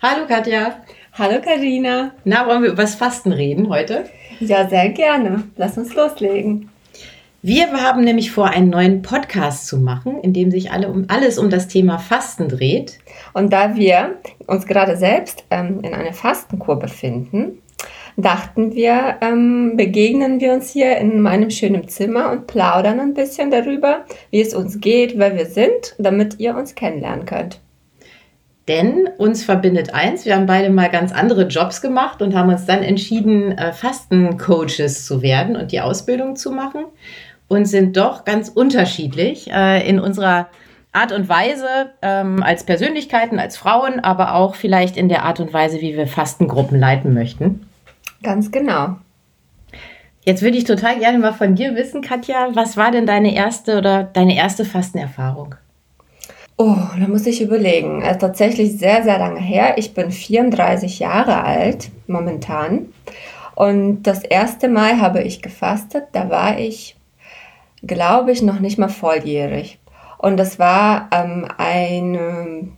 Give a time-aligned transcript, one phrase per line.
[0.00, 0.76] Hallo Katja.
[1.14, 2.12] Hallo Karina.
[2.22, 4.04] Na, wollen wir über das Fasten reden heute?
[4.38, 5.42] Ja, sehr gerne.
[5.56, 6.70] Lass uns loslegen.
[7.42, 11.36] Wir haben nämlich vor, einen neuen Podcast zu machen, in dem sich alle um, alles
[11.36, 13.00] um das Thema Fasten dreht.
[13.34, 17.60] Und da wir uns gerade selbst ähm, in einer Fastenkur befinden,
[18.16, 23.50] dachten wir, ähm, begegnen wir uns hier in meinem schönen Zimmer und plaudern ein bisschen
[23.50, 27.58] darüber, wie es uns geht, wer wir sind, damit ihr uns kennenlernen könnt.
[28.68, 32.66] Denn uns verbindet eins, wir haben beide mal ganz andere Jobs gemacht und haben uns
[32.66, 36.84] dann entschieden, äh, Fastencoaches zu werden und die Ausbildung zu machen
[37.48, 40.48] und sind doch ganz unterschiedlich äh, in unserer
[40.92, 45.52] Art und Weise ähm, als Persönlichkeiten, als Frauen, aber auch vielleicht in der Art und
[45.54, 47.66] Weise, wie wir Fastengruppen leiten möchten.
[48.22, 48.96] Ganz genau.
[50.24, 53.78] Jetzt würde ich total gerne mal von dir wissen, Katja, was war denn deine erste
[53.78, 55.54] oder deine erste Fastenerfahrung?
[56.60, 58.02] Oh, da muss ich überlegen.
[58.02, 59.78] Also tatsächlich sehr, sehr lange her.
[59.78, 62.92] Ich bin 34 Jahre alt momentan.
[63.54, 66.06] Und das erste Mal habe ich gefastet.
[66.12, 66.96] Da war ich,
[67.84, 69.78] glaube ich, noch nicht mal volljährig.
[70.18, 72.68] Und das war ähm, eine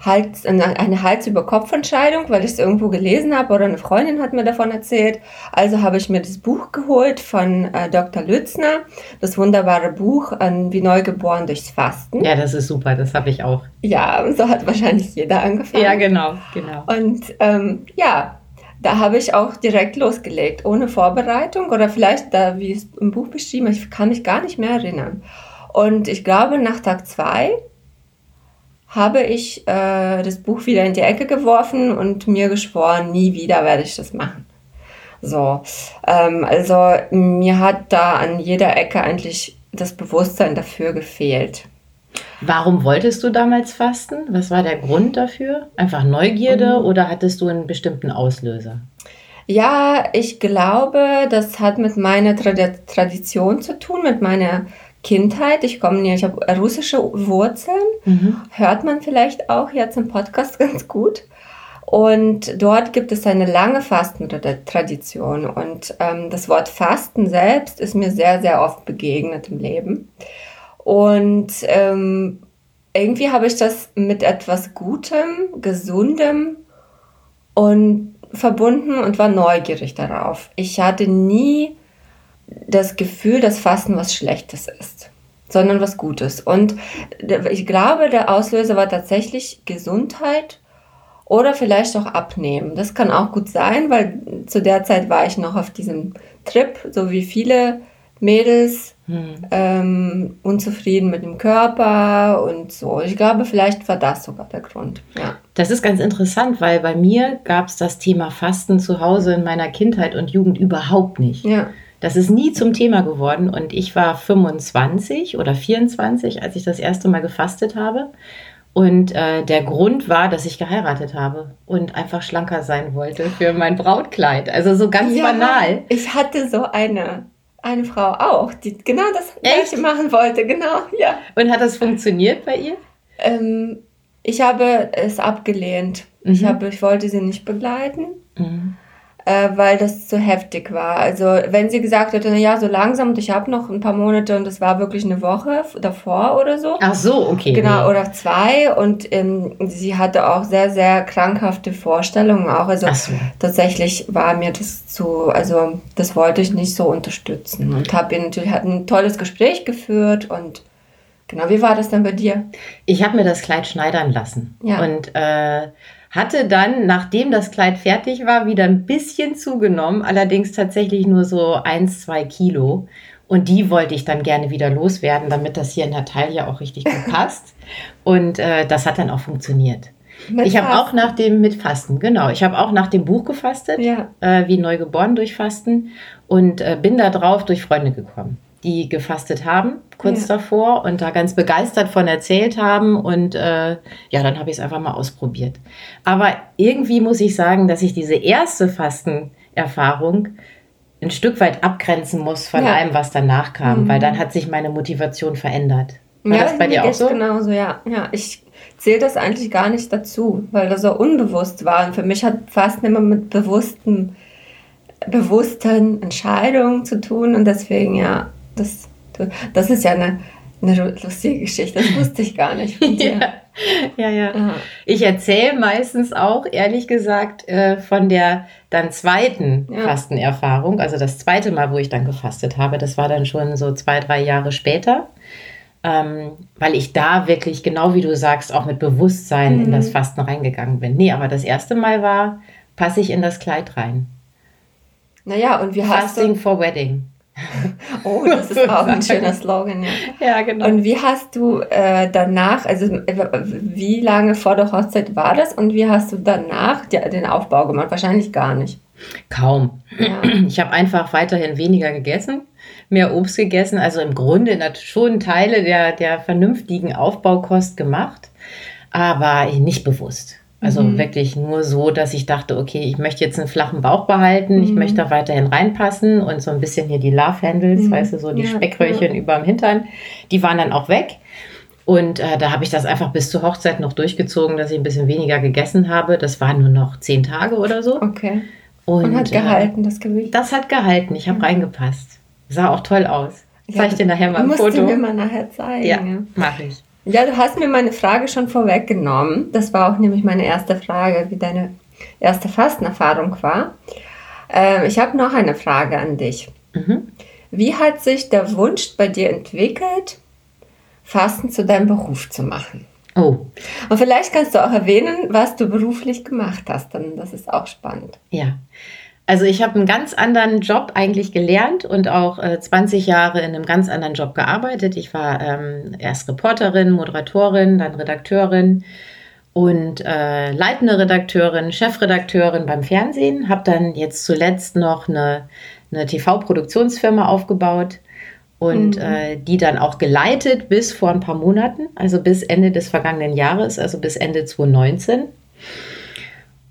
[0.00, 4.70] Hals, eine Hals-über-Kopf-Entscheidung, weil ich es irgendwo gelesen habe oder eine Freundin hat mir davon
[4.70, 5.18] erzählt.
[5.50, 8.22] Also habe ich mir das Buch geholt von äh, Dr.
[8.22, 8.80] Lützner,
[9.20, 12.24] das wunderbare Buch äh, Wie Neugeboren durchs Fasten.
[12.24, 13.64] Ja, das ist super, das habe ich auch.
[13.82, 15.82] Ja, so hat wahrscheinlich jeder angefangen.
[15.82, 16.84] Ja, genau, genau.
[16.86, 18.38] Und ähm, ja,
[18.80, 23.28] da habe ich auch direkt losgelegt, ohne Vorbereitung oder vielleicht, da, wie es im Buch
[23.28, 25.22] beschrieben, ich kann mich gar nicht mehr erinnern.
[25.72, 27.50] Und ich glaube, nach Tag zwei
[28.88, 33.64] habe ich äh, das Buch wieder in die Ecke geworfen und mir geschworen, nie wieder
[33.64, 34.46] werde ich das machen.
[35.20, 35.62] So,
[36.06, 41.64] ähm, also mir hat da an jeder Ecke eigentlich das Bewusstsein dafür gefehlt.
[42.40, 44.26] Warum wolltest du damals fasten?
[44.30, 45.68] Was war der Grund dafür?
[45.76, 46.86] Einfach Neugierde mhm.
[46.86, 48.80] oder hattest du einen bestimmten Auslöser?
[49.46, 54.66] Ja, ich glaube, das hat mit meiner Tradition zu tun, mit meiner
[55.02, 55.64] Kindheit.
[55.64, 57.76] Ich komme ich habe russische Wurzeln.
[58.04, 58.36] Mhm.
[58.50, 61.24] Hört man vielleicht auch jetzt im Podcast ganz gut.
[61.90, 65.46] Und dort gibt es eine lange Fastentradition.
[65.46, 70.08] Und ähm, das Wort Fasten selbst ist mir sehr, sehr oft begegnet im Leben.
[70.76, 72.40] Und ähm,
[72.92, 76.58] irgendwie habe ich das mit etwas Gutem, Gesundem
[77.54, 80.50] und verbunden und war neugierig darauf.
[80.56, 81.76] Ich hatte nie
[82.66, 85.10] das Gefühl, dass Fasten was Schlechtes ist,
[85.48, 86.40] sondern was Gutes.
[86.40, 86.74] Und
[87.50, 90.60] ich glaube, der Auslöser war tatsächlich Gesundheit
[91.24, 92.74] oder vielleicht auch Abnehmen.
[92.74, 96.14] Das kann auch gut sein, weil zu der Zeit war ich noch auf diesem
[96.44, 97.80] Trip, so wie viele
[98.20, 99.46] Mädels, hm.
[99.50, 103.00] ähm, unzufrieden mit dem Körper und so.
[103.00, 105.02] Ich glaube, vielleicht war das sogar der Grund.
[105.16, 105.36] Ja.
[105.54, 109.44] Das ist ganz interessant, weil bei mir gab es das Thema Fasten zu Hause in
[109.44, 111.44] meiner Kindheit und Jugend überhaupt nicht.
[111.44, 111.68] Ja.
[112.00, 116.78] Das ist nie zum Thema geworden und ich war 25 oder 24, als ich das
[116.78, 118.12] erste Mal gefastet habe.
[118.72, 123.52] Und äh, der Grund war, dass ich geheiratet habe und einfach schlanker sein wollte für
[123.52, 124.48] mein Brautkleid.
[124.48, 125.82] Also so ganz ja, banal.
[125.88, 127.26] Ich hatte so eine,
[127.60, 129.70] eine Frau auch, die genau das Echt?
[129.70, 131.18] gleiche machen wollte, genau, ja.
[131.34, 132.76] Und hat das funktioniert bei ihr?
[133.18, 133.78] Ähm,
[134.22, 136.04] ich habe es abgelehnt.
[136.22, 136.32] Mhm.
[136.32, 138.06] Ich, habe, ich wollte sie nicht begleiten.
[138.36, 138.76] Mhm
[139.28, 140.96] äh, weil das zu heftig war.
[140.96, 143.92] Also wenn sie gesagt hätte, na ja, so langsam und ich habe noch ein paar
[143.92, 146.78] Monate und das war wirklich eine Woche davor oder so.
[146.80, 147.52] Ach so, okay.
[147.52, 152.68] Genau, oder zwei und ähm, sie hatte auch sehr, sehr krankhafte Vorstellungen auch.
[152.68, 153.12] Also so.
[153.38, 158.22] tatsächlich war mir das zu, also das wollte ich nicht so unterstützen und habe ihr
[158.22, 160.62] natürlich hat ein tolles Gespräch geführt und
[161.30, 162.46] Genau, wie war das denn bei dir?
[162.86, 164.56] Ich habe mir das Kleid schneidern lassen.
[164.62, 164.82] Ja.
[164.82, 165.68] Und äh,
[166.10, 171.54] hatte dann, nachdem das Kleid fertig war, wieder ein bisschen zugenommen, allerdings tatsächlich nur so
[171.54, 172.88] eins, zwei Kilo.
[173.26, 176.60] Und die wollte ich dann gerne wieder loswerden, damit das hier in der Taille auch
[176.60, 177.54] richtig gut passt.
[178.04, 179.90] Und äh, das hat dann auch funktioniert.
[180.30, 182.30] Mit ich habe auch nach dem mit Fasten, genau.
[182.30, 184.08] Ich habe auch nach dem Buch gefastet, ja.
[184.20, 185.90] äh, wie Neugeboren durch Fasten
[186.26, 190.36] und äh, bin da drauf durch Freunde gekommen die gefastet haben, kurz ja.
[190.36, 192.96] davor und da ganz begeistert von erzählt haben.
[192.96, 193.76] Und äh,
[194.10, 195.56] ja, dann habe ich es einfach mal ausprobiert.
[196.04, 200.28] Aber irgendwie muss ich sagen, dass ich diese erste Fastenerfahrung
[201.00, 202.74] ein Stück weit abgrenzen muss von ja.
[202.74, 203.88] allem, was danach kam, mhm.
[203.88, 205.94] weil dann hat sich meine Motivation verändert.
[206.24, 207.08] War ja, das bei dir auch so?
[207.08, 207.80] Genauso, ja.
[207.84, 208.42] Ja, ich
[208.76, 211.86] zähle das eigentlich gar nicht dazu, weil das so unbewusst war.
[211.86, 214.16] Und für mich hat Fasten immer mit bewussten,
[215.06, 218.88] bewussten Entscheidungen zu tun und deswegen, ja, das,
[219.52, 220.20] das ist ja eine,
[220.60, 223.20] Eine lustige Geschichte, das wusste ich gar nicht ja,
[223.96, 224.10] ja.
[224.10, 224.54] ja.
[224.86, 229.80] Ich erzähle meistens auch, ehrlich gesagt, äh, von der dann zweiten ja.
[229.82, 230.80] Fastenerfahrung.
[230.80, 232.78] Also das zweite Mal, wo ich dann gefastet habe.
[232.78, 235.08] Das war dann schon so zwei, drei Jahre später.
[235.84, 239.64] Ähm, weil ich da wirklich, genau wie du sagst, auch mit Bewusstsein mhm.
[239.66, 239.92] in das mhm.
[239.92, 240.96] Fasten reingegangen bin.
[240.96, 242.40] Nee, aber das erste Mal war,
[242.74, 244.06] passe ich in das Kleid rein.
[245.24, 246.40] Naja, und hast Fasting du...
[246.40, 247.04] for Wedding.
[248.04, 249.90] Oh, das ist auch ein schöner Slogan, ja.
[250.20, 250.66] Ja, genau.
[250.66, 255.72] Und wie hast du äh, danach, also wie lange vor der Hochzeit war das und
[255.72, 257.90] wie hast du danach den Aufbau gemacht?
[257.90, 258.80] Wahrscheinlich gar nicht.
[259.28, 259.82] Kaum.
[259.98, 260.22] Ja.
[260.48, 262.42] Ich habe einfach weiterhin weniger gegessen,
[262.88, 268.30] mehr Obst gegessen, also im Grunde schon Teile der, der vernünftigen Aufbaukost gemacht,
[268.90, 270.36] aber nicht bewusst.
[270.60, 270.98] Also mhm.
[270.98, 274.62] wirklich nur so, dass ich dachte, okay, ich möchte jetzt einen flachen Bauch behalten, mhm.
[274.64, 277.90] ich möchte da weiterhin reinpassen und so ein bisschen hier die Love Handles, mhm.
[277.92, 279.20] weißt du, so die ja, Speckröllchen ja.
[279.20, 279.84] über dem Hintern,
[280.32, 281.18] die waren dann auch weg.
[281.84, 284.82] Und äh, da habe ich das einfach bis zur Hochzeit noch durchgezogen, dass ich ein
[284.82, 286.18] bisschen weniger gegessen habe.
[286.18, 288.02] Das waren nur noch zehn Tage oder so.
[288.02, 288.42] Okay.
[288.84, 290.34] Und, und hat gehalten, äh, das Gewicht?
[290.34, 291.14] Das hat gehalten.
[291.14, 292.18] Ich habe reingepasst.
[292.50, 293.44] Sah auch toll aus.
[293.68, 294.64] Ja, Zeig ich dir nachher mal ein Foto.
[294.64, 295.86] Musst du mir mal nachher zeigen.
[295.86, 295.98] Ja,
[296.34, 296.82] mache ich.
[297.10, 299.50] Ja, du hast mir meine Frage schon vorweggenommen.
[299.50, 301.74] Das war auch nämlich meine erste Frage, wie deine
[302.20, 303.74] erste Fastenerfahrung war.
[304.52, 306.50] Äh, ich habe noch eine Frage an dich.
[306.74, 307.08] Mhm.
[307.50, 310.18] Wie hat sich der Wunsch bei dir entwickelt,
[311.02, 312.84] Fasten zu deinem Beruf zu machen?
[313.16, 313.46] Oh.
[313.88, 317.66] Und vielleicht kannst du auch erwähnen, was du beruflich gemacht hast, denn das ist auch
[317.66, 318.18] spannend.
[318.28, 318.58] Ja.
[319.28, 323.54] Also ich habe einen ganz anderen Job eigentlich gelernt und auch äh, 20 Jahre in
[323.54, 324.96] einem ganz anderen Job gearbeitet.
[324.96, 328.84] Ich war ähm, erst Reporterin, Moderatorin, dann Redakteurin
[329.52, 333.50] und äh, leitende Redakteurin, Chefredakteurin beim Fernsehen.
[333.50, 335.46] Habe dann jetzt zuletzt noch eine,
[335.92, 337.98] eine TV-Produktionsfirma aufgebaut
[338.58, 339.02] und mhm.
[339.02, 343.36] äh, die dann auch geleitet bis vor ein paar Monaten, also bis Ende des vergangenen
[343.36, 345.24] Jahres, also bis Ende 2019.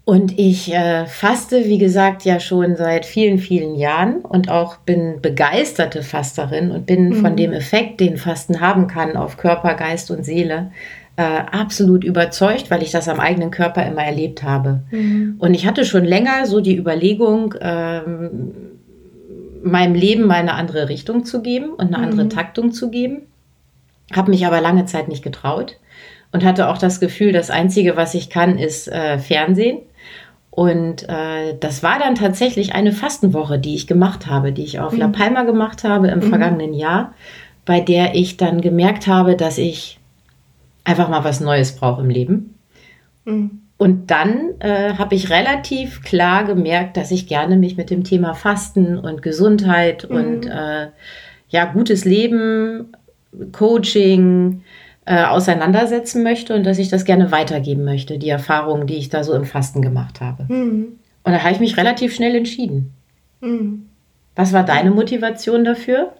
[0.07, 5.19] Und ich äh, faste, wie gesagt, ja schon seit vielen, vielen Jahren und auch bin
[5.21, 7.15] begeisterte Fasterin und bin mhm.
[7.15, 10.71] von dem Effekt, den Fasten haben kann auf Körper, Geist und Seele,
[11.17, 14.79] äh, absolut überzeugt, weil ich das am eigenen Körper immer erlebt habe.
[14.91, 15.35] Mhm.
[15.39, 18.51] Und ich hatte schon länger so die Überlegung, ähm,
[19.61, 22.03] meinem Leben mal eine andere Richtung zu geben und eine mhm.
[22.03, 23.23] andere Taktung zu geben.
[24.13, 25.75] Habe mich aber lange Zeit nicht getraut
[26.31, 29.79] und hatte auch das Gefühl, das Einzige, was ich kann, ist äh, Fernsehen.
[30.57, 34.91] Und äh, das war dann tatsächlich eine Fastenwoche, die ich gemacht habe, die ich auf
[34.91, 34.97] mhm.
[34.97, 36.29] La Palma gemacht habe im mhm.
[36.29, 37.13] vergangenen Jahr,
[37.63, 39.99] bei der ich dann gemerkt habe, dass ich
[40.83, 42.55] einfach mal was Neues brauche im Leben.
[43.25, 43.61] Mhm.
[43.77, 48.33] Und dann äh, habe ich relativ klar gemerkt, dass ich gerne mich mit dem Thema
[48.33, 50.15] Fasten und Gesundheit mhm.
[50.15, 50.87] und äh,
[51.49, 52.93] ja, gutes Leben,
[53.51, 54.63] Coaching,
[55.07, 59.23] äh, auseinandersetzen möchte und dass ich das gerne weitergeben möchte, die Erfahrungen, die ich da
[59.23, 60.43] so im Fasten gemacht habe.
[60.53, 60.99] Mhm.
[61.23, 62.93] Und da habe ich mich relativ schnell entschieden.
[63.39, 63.87] Mhm.
[64.35, 66.11] Was war deine Motivation dafür?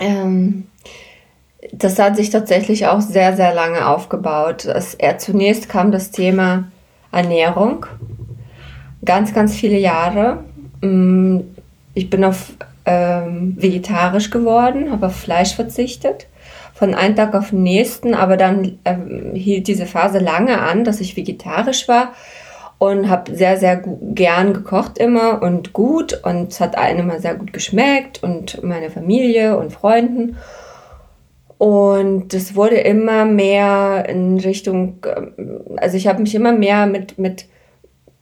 [0.00, 0.66] Ähm,
[1.70, 4.64] das hat sich tatsächlich auch sehr, sehr lange aufgebaut.
[4.66, 6.64] Das, er, zunächst kam das Thema
[7.12, 7.86] Ernährung.
[9.04, 10.42] Ganz, ganz viele Jahre.
[10.80, 11.38] Mm,
[11.94, 12.54] ich bin auf
[12.84, 16.26] ähm, vegetarisch geworden, habe auf Fleisch verzichtet
[16.74, 18.96] von einem Tag auf den nächsten, aber dann äh,
[19.38, 22.12] hielt diese Phase lange an, dass ich vegetarisch war
[22.78, 27.36] und habe sehr, sehr gern gekocht immer und gut und es hat allen immer sehr
[27.36, 30.36] gut geschmeckt und meine Familie und Freunden.
[31.58, 35.32] Und es wurde immer mehr in Richtung, ähm,
[35.76, 37.46] also ich habe mich immer mehr mit, mit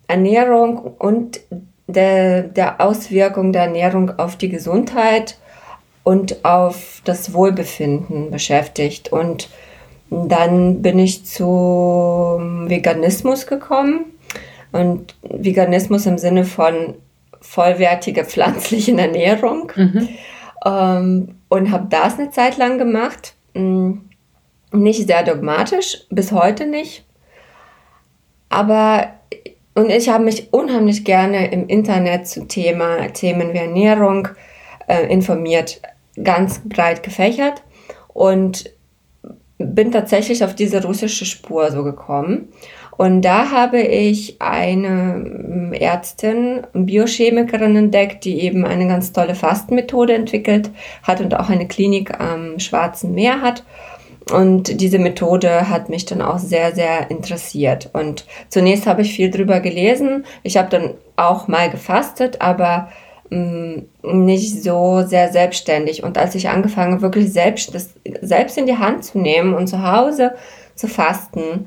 [0.07, 1.41] Ernährung und
[1.87, 5.39] der, der Auswirkung der Ernährung auf die Gesundheit
[6.05, 9.13] und auf das Wohlbefinden beschäftigt.
[9.13, 9.49] Und
[10.11, 14.07] dann bin ich zum Veganismus gekommen.
[14.73, 16.95] Und Veganismus im Sinne von
[17.41, 19.73] vollwertiger pflanzlichen Ernährung.
[19.77, 20.09] Mhm.
[20.65, 23.35] Ähm, und habe das eine Zeit lang gemacht.
[23.55, 24.09] Hm,
[24.73, 27.05] nicht sehr dogmatisch, bis heute nicht.
[28.49, 29.09] Aber
[29.75, 34.29] und ich habe mich unheimlich gerne im Internet zu Thema, Themen wie Ernährung
[34.87, 35.81] äh, informiert
[36.23, 37.63] ganz breit gefächert
[38.09, 38.71] und
[39.59, 42.49] bin tatsächlich auf diese russische Spur so gekommen.
[42.97, 50.15] Und da habe ich eine ähm, Ärztin, Biochemikerin entdeckt, die eben eine ganz tolle Fastenmethode
[50.15, 50.71] entwickelt
[51.03, 53.65] hat und auch eine Klinik am Schwarzen Meer hat.
[54.31, 57.91] Und diese Methode hat mich dann auch sehr, sehr interessiert.
[57.93, 60.25] Und zunächst habe ich viel drüber gelesen.
[60.43, 62.89] Ich habe dann auch mal gefastet, aber
[63.33, 66.03] nicht so sehr selbstständig.
[66.03, 69.83] Und als ich angefangen wirklich selbst, das selbst in die Hand zu nehmen und zu
[69.83, 70.35] Hause
[70.75, 71.67] zu fasten,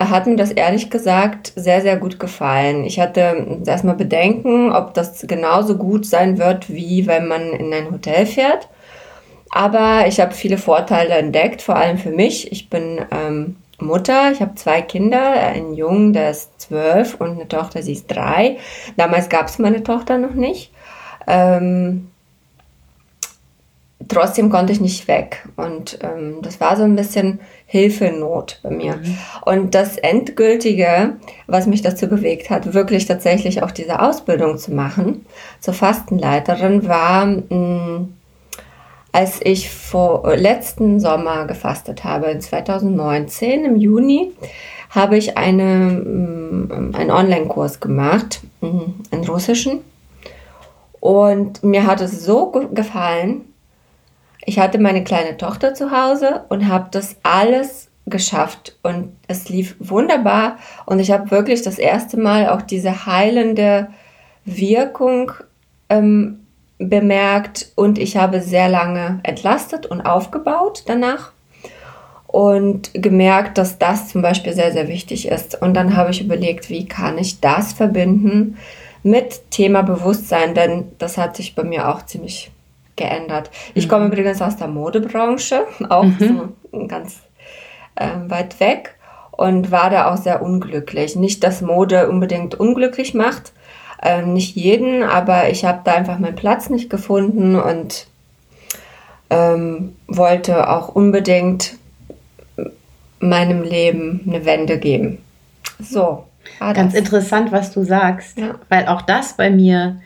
[0.00, 2.84] hat mir das ehrlich gesagt sehr, sehr gut gefallen.
[2.84, 7.90] Ich hatte erstmal Bedenken, ob das genauso gut sein wird, wie wenn man in ein
[7.90, 8.68] Hotel fährt.
[9.50, 12.50] Aber ich habe viele Vorteile entdeckt, vor allem für mich.
[12.50, 17.46] Ich bin ähm, Mutter, ich habe zwei Kinder, einen Jungen, der ist zwölf und eine
[17.46, 18.58] Tochter, sie ist drei.
[18.96, 20.72] Damals gab es meine Tochter noch nicht.
[21.26, 22.08] Ähm,
[24.08, 25.48] trotzdem konnte ich nicht weg.
[25.56, 28.96] Und ähm, das war so ein bisschen Hilfenot bei mir.
[28.96, 29.18] Mhm.
[29.44, 31.14] Und das Endgültige,
[31.46, 35.26] was mich dazu bewegt hat, wirklich tatsächlich auch diese Ausbildung zu machen
[35.60, 38.08] zur Fastenleiterin, war, mh,
[39.12, 44.32] als ich vor letzten Sommer gefastet habe, in 2019 im Juni,
[44.90, 49.80] habe ich eine, mm, einen Online-Kurs gemacht, einen mm, russischen.
[51.04, 53.42] Und mir hat es so gefallen,
[54.46, 58.78] ich hatte meine kleine Tochter zu Hause und habe das alles geschafft.
[58.82, 60.56] Und es lief wunderbar.
[60.86, 63.88] Und ich habe wirklich das erste Mal auch diese heilende
[64.46, 65.32] Wirkung
[65.90, 66.46] ähm,
[66.78, 67.70] bemerkt.
[67.74, 71.32] Und ich habe sehr lange entlastet und aufgebaut danach.
[72.26, 75.60] Und gemerkt, dass das zum Beispiel sehr, sehr wichtig ist.
[75.60, 78.56] Und dann habe ich überlegt, wie kann ich das verbinden
[79.04, 82.50] mit Thema Bewusstsein, denn das hat sich bei mir auch ziemlich
[82.96, 83.50] geändert.
[83.74, 84.12] Ich komme mhm.
[84.12, 86.52] übrigens aus der Modebranche, auch mhm.
[86.72, 87.20] so ganz
[87.94, 88.96] äh, weit weg
[89.30, 91.16] und war da auch sehr unglücklich.
[91.16, 93.52] Nicht, dass Mode unbedingt unglücklich macht,
[94.02, 98.06] äh, nicht jeden, aber ich habe da einfach meinen Platz nicht gefunden und
[99.30, 101.76] ähm, wollte auch unbedingt
[103.20, 105.18] meinem Leben eine Wende geben.
[105.78, 106.24] So.
[106.58, 108.54] Ganz interessant, was du sagst, ja.
[108.68, 109.96] weil auch das bei mir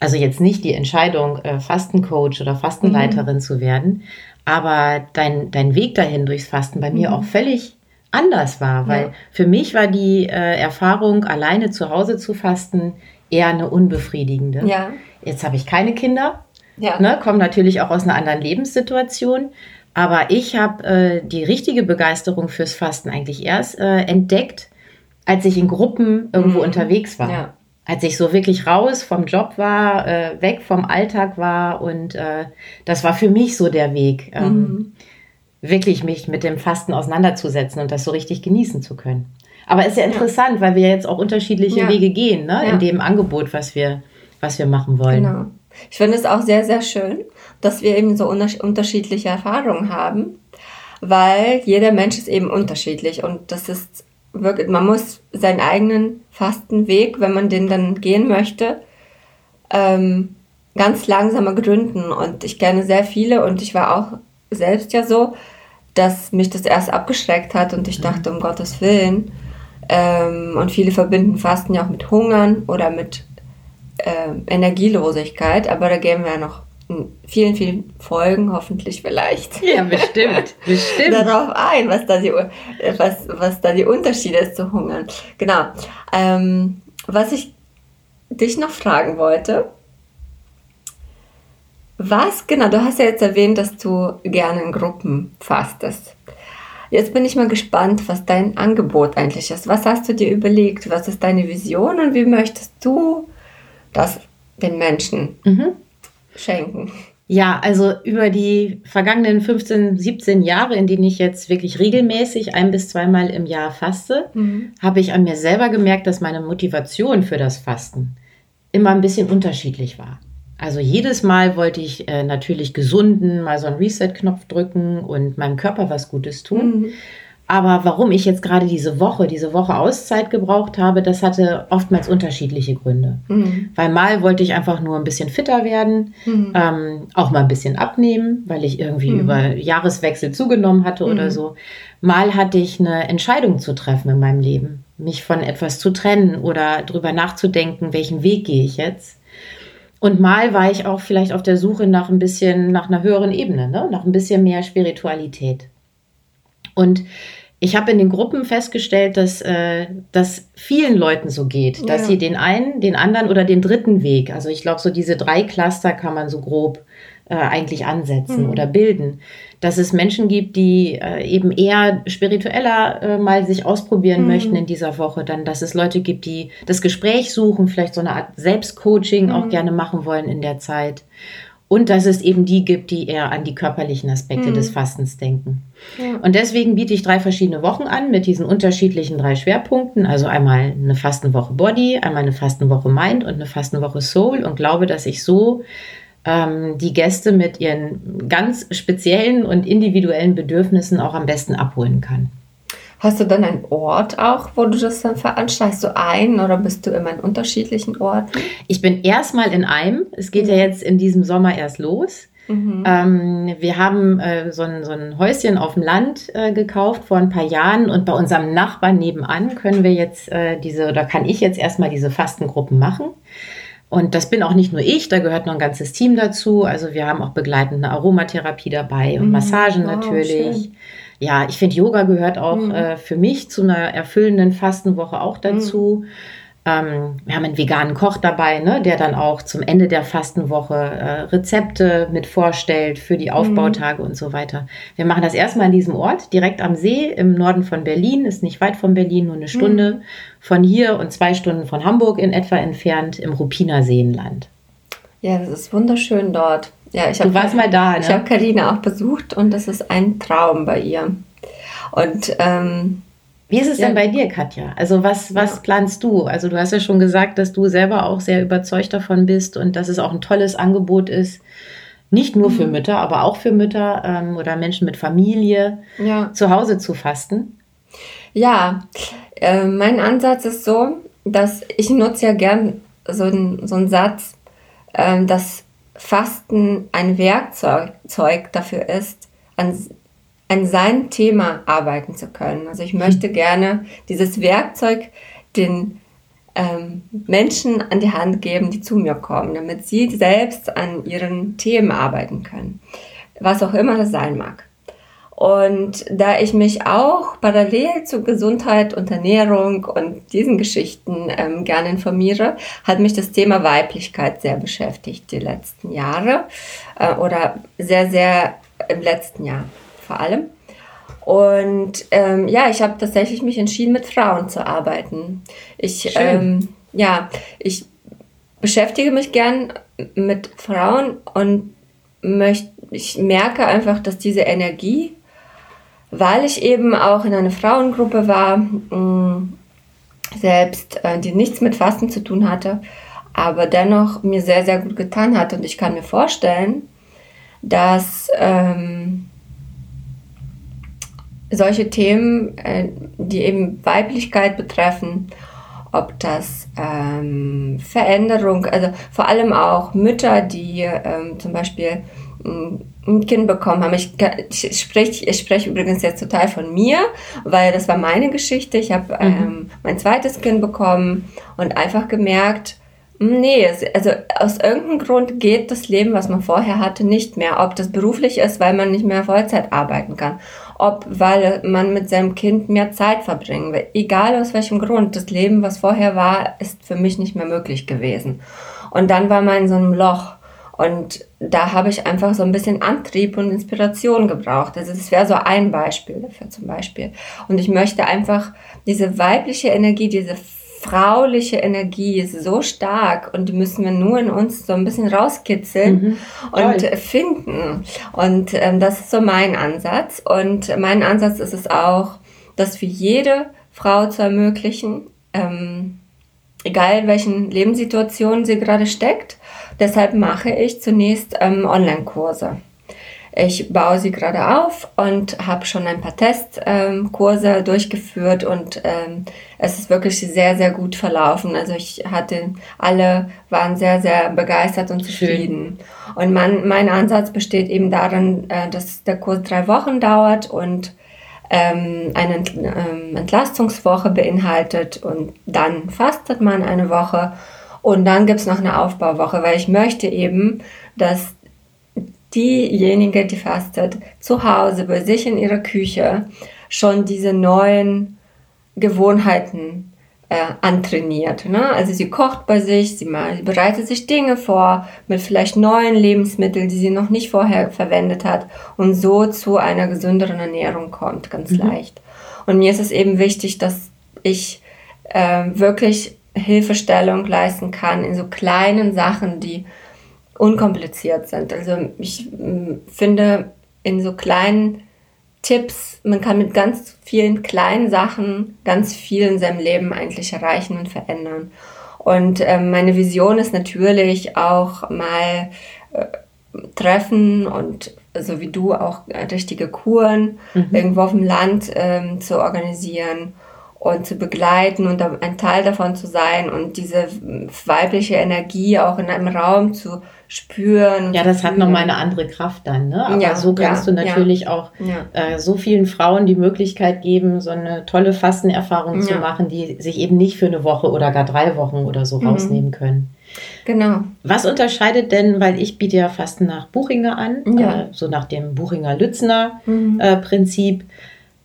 [0.00, 3.40] also jetzt nicht die Entscheidung, äh, Fastencoach oder Fastenleiterin mhm.
[3.40, 4.02] zu werden,
[4.44, 7.14] aber dein, dein Weg dahin durchs Fasten bei mir mhm.
[7.14, 7.76] auch völlig
[8.10, 9.12] anders war, weil ja.
[9.30, 12.92] für mich war die äh, Erfahrung, alleine zu Hause zu fasten,
[13.30, 14.62] eher eine unbefriedigende.
[14.66, 14.90] Ja.
[15.22, 16.44] Jetzt habe ich keine Kinder,
[16.76, 17.00] ja.
[17.00, 19.50] ne, komme natürlich auch aus einer anderen Lebenssituation.
[19.94, 24.68] Aber ich habe äh, die richtige Begeisterung fürs Fasten eigentlich erst äh, entdeckt,
[25.24, 26.64] als ich in Gruppen irgendwo mhm.
[26.64, 27.30] unterwegs war.
[27.30, 27.54] Ja
[27.84, 32.46] als ich so wirklich raus vom Job war, äh, weg vom Alltag war und äh,
[32.84, 34.92] das war für mich so der Weg, ähm, mhm.
[35.60, 39.26] wirklich mich mit dem Fasten auseinanderzusetzen und das so richtig genießen zu können.
[39.66, 40.60] Aber ist ja interessant, ja.
[40.60, 41.88] weil wir jetzt auch unterschiedliche ja.
[41.88, 42.68] Wege gehen, ne?
[42.70, 44.02] In dem Angebot, was wir,
[44.40, 45.22] was wir machen wollen.
[45.22, 45.46] Genau.
[45.90, 47.24] Ich finde es auch sehr, sehr schön,
[47.62, 50.38] dass wir eben so unterschiedliche Erfahrungen haben,
[51.00, 57.20] weil jeder Mensch ist eben unterschiedlich und das ist wirklich, man muss seinen eigenen Fastenweg,
[57.20, 58.82] wenn man den dann gehen möchte,
[59.70, 60.36] ähm,
[60.74, 62.12] ganz langsamer gründen.
[62.12, 64.18] Und ich kenne sehr viele und ich war auch
[64.50, 65.34] selbst ja so,
[65.94, 68.02] dass mich das erst abgeschreckt hat und ich mhm.
[68.02, 69.32] dachte, um Gottes Willen.
[69.88, 73.24] Ähm, und viele verbinden Fasten ja auch mit Hungern oder mit
[73.98, 74.10] äh,
[74.46, 76.63] Energielosigkeit, aber da gehen wir ja noch
[77.26, 79.62] vielen, vielen Folgen hoffentlich vielleicht.
[79.62, 81.14] Ja, bestimmt, bestimmt.
[81.14, 85.06] darauf ein, was da, die, was, was da die Unterschiede ist zu hungern.
[85.38, 85.68] Genau.
[86.12, 87.54] Ähm, was ich
[88.30, 89.70] dich noch fragen wollte,
[91.96, 96.16] was, genau, du hast ja jetzt erwähnt, dass du gerne in Gruppen fastest.
[96.90, 99.68] Jetzt bin ich mal gespannt, was dein Angebot eigentlich ist.
[99.68, 100.90] Was hast du dir überlegt?
[100.90, 103.28] Was ist deine Vision und wie möchtest du
[103.92, 104.20] das
[104.60, 105.76] den Menschen mhm
[106.36, 106.92] schenken?
[107.26, 112.70] Ja, also über die vergangenen 15, 17 Jahre, in denen ich jetzt wirklich regelmäßig ein
[112.70, 114.72] bis zweimal im Jahr faste, mhm.
[114.82, 118.16] habe ich an mir selber gemerkt, dass meine Motivation für das Fasten
[118.72, 120.20] immer ein bisschen unterschiedlich war.
[120.58, 125.56] Also jedes Mal wollte ich äh, natürlich gesunden, mal so einen Reset-Knopf drücken und meinem
[125.56, 126.80] Körper was Gutes tun.
[126.80, 126.86] Mhm.
[127.54, 132.08] Aber warum ich jetzt gerade diese Woche, diese Woche Auszeit gebraucht habe, das hatte oftmals
[132.08, 133.20] unterschiedliche Gründe.
[133.28, 133.68] Mhm.
[133.76, 136.52] Weil mal wollte ich einfach nur ein bisschen fitter werden, mhm.
[136.52, 139.20] ähm, auch mal ein bisschen abnehmen, weil ich irgendwie mhm.
[139.20, 141.30] über Jahreswechsel zugenommen hatte oder mhm.
[141.30, 141.54] so.
[142.00, 146.34] Mal hatte ich eine Entscheidung zu treffen in meinem Leben, mich von etwas zu trennen
[146.34, 149.20] oder drüber nachzudenken, welchen Weg gehe ich jetzt.
[150.00, 153.30] Und mal war ich auch vielleicht auf der Suche nach ein bisschen, nach einer höheren
[153.30, 153.88] Ebene, ne?
[153.92, 155.68] nach ein bisschen mehr Spiritualität.
[156.74, 157.04] Und
[157.64, 162.08] ich habe in den Gruppen festgestellt, dass äh, das vielen Leuten so geht, dass ja.
[162.08, 165.44] sie den einen, den anderen oder den dritten Weg, also ich glaube, so diese drei
[165.44, 166.84] Cluster kann man so grob
[167.24, 168.50] äh, eigentlich ansetzen mhm.
[168.50, 169.20] oder bilden,
[169.60, 174.28] dass es Menschen gibt, die äh, eben eher spiritueller äh, mal sich ausprobieren mhm.
[174.28, 175.24] möchten in dieser Woche.
[175.24, 179.32] Dann, dass es Leute gibt, die das Gespräch suchen, vielleicht so eine Art Selbstcoaching mhm.
[179.32, 181.02] auch gerne machen wollen in der Zeit.
[181.66, 184.54] Und dass es eben die gibt, die eher an die körperlichen Aspekte mhm.
[184.54, 185.62] des Fastens denken.
[185.98, 186.16] Ja.
[186.22, 190.06] Und deswegen biete ich drei verschiedene Wochen an mit diesen unterschiedlichen drei Schwerpunkten.
[190.06, 194.86] Also einmal eine Fastenwoche Body, einmal eine Fastenwoche Mind und eine Fastenwoche Soul und glaube,
[194.86, 195.62] dass ich so
[196.24, 202.30] ähm, die Gäste mit ihren ganz speziellen und individuellen Bedürfnissen auch am besten abholen kann.
[203.04, 205.82] Hast du dann einen Ort auch, wo du das dann veranstaltest?
[205.82, 208.30] So ein oder bist du immer in unterschiedlichen Orten?
[208.66, 210.06] Ich bin erstmal in einem.
[210.12, 210.50] Es geht mhm.
[210.50, 212.28] ja jetzt in diesem Sommer erst los.
[212.46, 212.84] Mhm.
[212.86, 217.16] Ähm, wir haben äh, so, ein, so, ein, Häuschen auf dem Land äh, gekauft vor
[217.16, 221.24] ein paar Jahren und bei unserem Nachbarn nebenan können wir jetzt äh, diese, oder kann
[221.24, 223.06] ich jetzt erstmal diese Fastengruppen machen.
[223.88, 226.64] Und das bin auch nicht nur ich, da gehört noch ein ganzes Team dazu.
[226.64, 229.32] Also wir haben auch begleitende Aromatherapie dabei und mhm.
[229.32, 230.56] Massagen oh, natürlich.
[230.56, 230.76] Schön.
[231.20, 232.72] Ja, ich finde, Yoga gehört auch mhm.
[232.72, 236.02] äh, für mich zu einer erfüllenden Fastenwoche auch dazu.
[236.02, 236.08] Mhm.
[236.66, 240.74] Ähm, wir haben einen veganen Koch dabei, ne, der dann auch zum Ende der Fastenwoche
[240.74, 244.08] äh, Rezepte mit vorstellt für die Aufbautage mhm.
[244.08, 244.66] und so weiter.
[244.96, 248.42] Wir machen das erstmal an diesem Ort, direkt am See im Norden von Berlin, ist
[248.42, 250.02] nicht weit von Berlin, nur eine Stunde mhm.
[250.40, 254.48] von hier und zwei Stunden von Hamburg in etwa entfernt im Ruppiner Seenland.
[255.20, 256.72] Ja, das ist wunderschön dort.
[256.92, 257.98] Ja, ich du warst mal da, ne?
[258.00, 261.10] Ich habe Karina auch besucht und das ist ein Traum bei ihr.
[261.92, 263.02] Und ähm,
[263.54, 263.86] wie ist es ja.
[263.86, 264.72] denn bei dir, Katja?
[264.74, 265.60] Also was, was ja.
[265.62, 266.24] planst du?
[266.24, 269.76] Also du hast ja schon gesagt, dass du selber auch sehr überzeugt davon bist und
[269.76, 271.40] dass es auch ein tolles Angebot ist,
[272.10, 272.72] nicht nur für mhm.
[272.72, 276.32] Mütter, aber auch für Mütter ähm, oder Menschen mit Familie ja.
[276.32, 277.60] zu Hause zu fasten.
[278.32, 278.80] Ja,
[279.36, 284.34] äh, mein Ansatz ist so, dass ich nutze ja gern so, ein, so einen Satz,
[284.94, 285.62] äh, dass
[285.94, 289.78] Fasten ein Werkzeug dafür ist, an
[290.48, 292.68] an seinem Thema arbeiten zu können.
[292.68, 295.10] Also ich möchte gerne dieses Werkzeug
[295.56, 296.00] den
[296.54, 301.56] ähm, Menschen an die Hand geben, die zu mir kommen, damit sie selbst an ihren
[301.56, 302.80] Themen arbeiten können,
[303.40, 304.64] was auch immer das sein mag.
[305.30, 311.88] Und da ich mich auch parallel zu Gesundheit und Ernährung und diesen Geschichten ähm, gerne
[311.88, 316.44] informiere, hat mich das Thema Weiblichkeit sehr beschäftigt die letzten Jahre
[317.00, 318.54] äh, oder sehr, sehr
[318.88, 319.64] im letzten Jahr
[320.04, 320.50] vor allem.
[321.24, 325.42] Und ähm, ja, ich habe tatsächlich mich entschieden, mit Frauen zu arbeiten.
[325.78, 327.86] Ich, ähm, ja, ich
[328.60, 329.72] beschäftige mich gern
[330.14, 331.74] mit Frauen und
[332.20, 335.14] möcht, ich merke einfach, dass diese Energie,
[336.10, 339.58] weil ich eben auch in einer Frauengruppe war, mh, mm,
[340.40, 342.80] selbst, äh, die nichts mit Fasten zu tun hatte,
[343.32, 345.52] aber dennoch mir sehr, sehr gut getan hat.
[345.52, 346.88] Und ich kann mir vorstellen,
[347.62, 349.23] dass ähm,
[351.56, 352.88] solche Themen, äh,
[353.18, 355.28] die eben Weiblichkeit betreffen,
[355.92, 362.02] ob das ähm, Veränderung, also vor allem auch Mütter, die ähm, zum Beispiel
[363.06, 363.94] ein Kind bekommen haben.
[363.94, 364.12] Ich,
[364.50, 366.98] ich spreche ich sprech übrigens jetzt total von mir,
[367.44, 368.76] weil das war meine Geschichte.
[368.78, 369.20] Ich habe mhm.
[369.20, 372.76] ähm, mein zweites Kind bekommen und einfach gemerkt,
[373.20, 377.60] Nee, also aus irgendeinem Grund geht das Leben, was man vorher hatte, nicht mehr.
[377.60, 380.40] Ob das beruflich ist, weil man nicht mehr Vollzeit arbeiten kann
[380.78, 383.86] ob weil man mit seinem Kind mehr Zeit verbringen will.
[383.94, 387.86] Egal aus welchem Grund, das Leben, was vorher war, ist für mich nicht mehr möglich
[387.86, 388.40] gewesen.
[388.90, 390.34] Und dann war man in so einem Loch.
[390.76, 394.76] Und da habe ich einfach so ein bisschen Antrieb und Inspiration gebraucht.
[394.76, 397.12] Also es wäre so ein Beispiel dafür zum Beispiel.
[397.46, 398.52] Und ich möchte einfach
[398.86, 400.34] diese weibliche Energie, diese
[400.84, 405.08] frauliche Energie ist so stark und die müssen wir nur in uns so ein bisschen
[405.08, 406.18] rauskitzeln mhm.
[406.52, 407.84] und finden.
[408.12, 410.22] Und ähm, das ist so mein Ansatz.
[410.24, 412.18] Und mein Ansatz ist es auch,
[412.56, 416.00] das für jede Frau zu ermöglichen, ähm,
[416.64, 419.38] egal in welchen Lebenssituationen sie gerade steckt.
[419.80, 422.58] Deshalb mache ich zunächst ähm, Online-Kurse.
[423.36, 429.24] Ich baue sie gerade auf und habe schon ein paar Testkurse ähm, durchgeführt und ähm,
[429.58, 431.56] es ist wirklich sehr, sehr gut verlaufen.
[431.56, 435.78] Also ich hatte, alle waren sehr, sehr begeistert und zufrieden.
[435.78, 436.14] Schön.
[436.14, 440.94] Und mein, mein Ansatz besteht eben darin, äh, dass der Kurs drei Wochen dauert und
[441.50, 447.32] ähm, eine ähm, Entlastungswoche beinhaltet und dann fastet man eine Woche
[447.82, 450.62] und dann gibt's noch eine Aufbauwoche, weil ich möchte eben,
[450.96, 451.34] dass
[452.34, 456.26] diejenige, die fastet, zu Hause bei sich in ihrer Küche
[456.68, 458.18] schon diese neuen
[458.76, 459.92] Gewohnheiten
[460.28, 461.44] äh, antrainiert.
[461.46, 461.70] Ne?
[461.70, 465.94] Also sie kocht bei sich, sie, mal, sie bereitet sich Dinge vor mit vielleicht neuen
[465.94, 471.30] Lebensmitteln, die sie noch nicht vorher verwendet hat und so zu einer gesünderen Ernährung kommt,
[471.30, 471.58] ganz mhm.
[471.58, 472.00] leicht.
[472.46, 473.90] Und mir ist es eben wichtig, dass
[474.22, 474.60] ich
[475.04, 479.64] äh, wirklich Hilfestellung leisten kann in so kleinen Sachen, die
[480.38, 481.52] unkompliziert sind.
[481.52, 484.82] Also ich äh, finde in so kleinen
[485.42, 490.78] Tipps, man kann mit ganz vielen kleinen Sachen ganz viel in seinem Leben eigentlich erreichen
[490.78, 491.50] und verändern.
[491.98, 495.50] Und äh, meine Vision ist natürlich auch mal
[495.92, 496.06] äh,
[496.74, 500.68] treffen und so wie du auch äh, richtige Kuren mhm.
[500.72, 503.34] irgendwo auf dem Land ähm, zu organisieren
[503.84, 507.06] und zu begleiten und ein Teil davon zu sein und diese
[507.66, 511.12] weibliche Energie auch in einem Raum zu spüren.
[511.12, 513.06] Ja, das hat nochmal eine andere Kraft dann, ne?
[513.06, 514.70] Aber ja, so kannst ja, du natürlich ja, auch
[515.12, 519.98] äh, so vielen Frauen die Möglichkeit geben, so eine tolle Fastenerfahrung zu machen, die sich
[519.98, 522.28] eben nicht für eine Woche oder gar drei Wochen oder so mhm.
[522.28, 523.10] rausnehmen können.
[523.66, 523.98] Genau.
[524.22, 528.54] Was unterscheidet denn, weil ich biete ja Fasten nach Buchinger an, äh, so nach dem
[528.54, 530.84] Buchinger-Lützner-Prinzip.
[530.84, 530.88] Mhm.
[530.88, 530.92] Äh,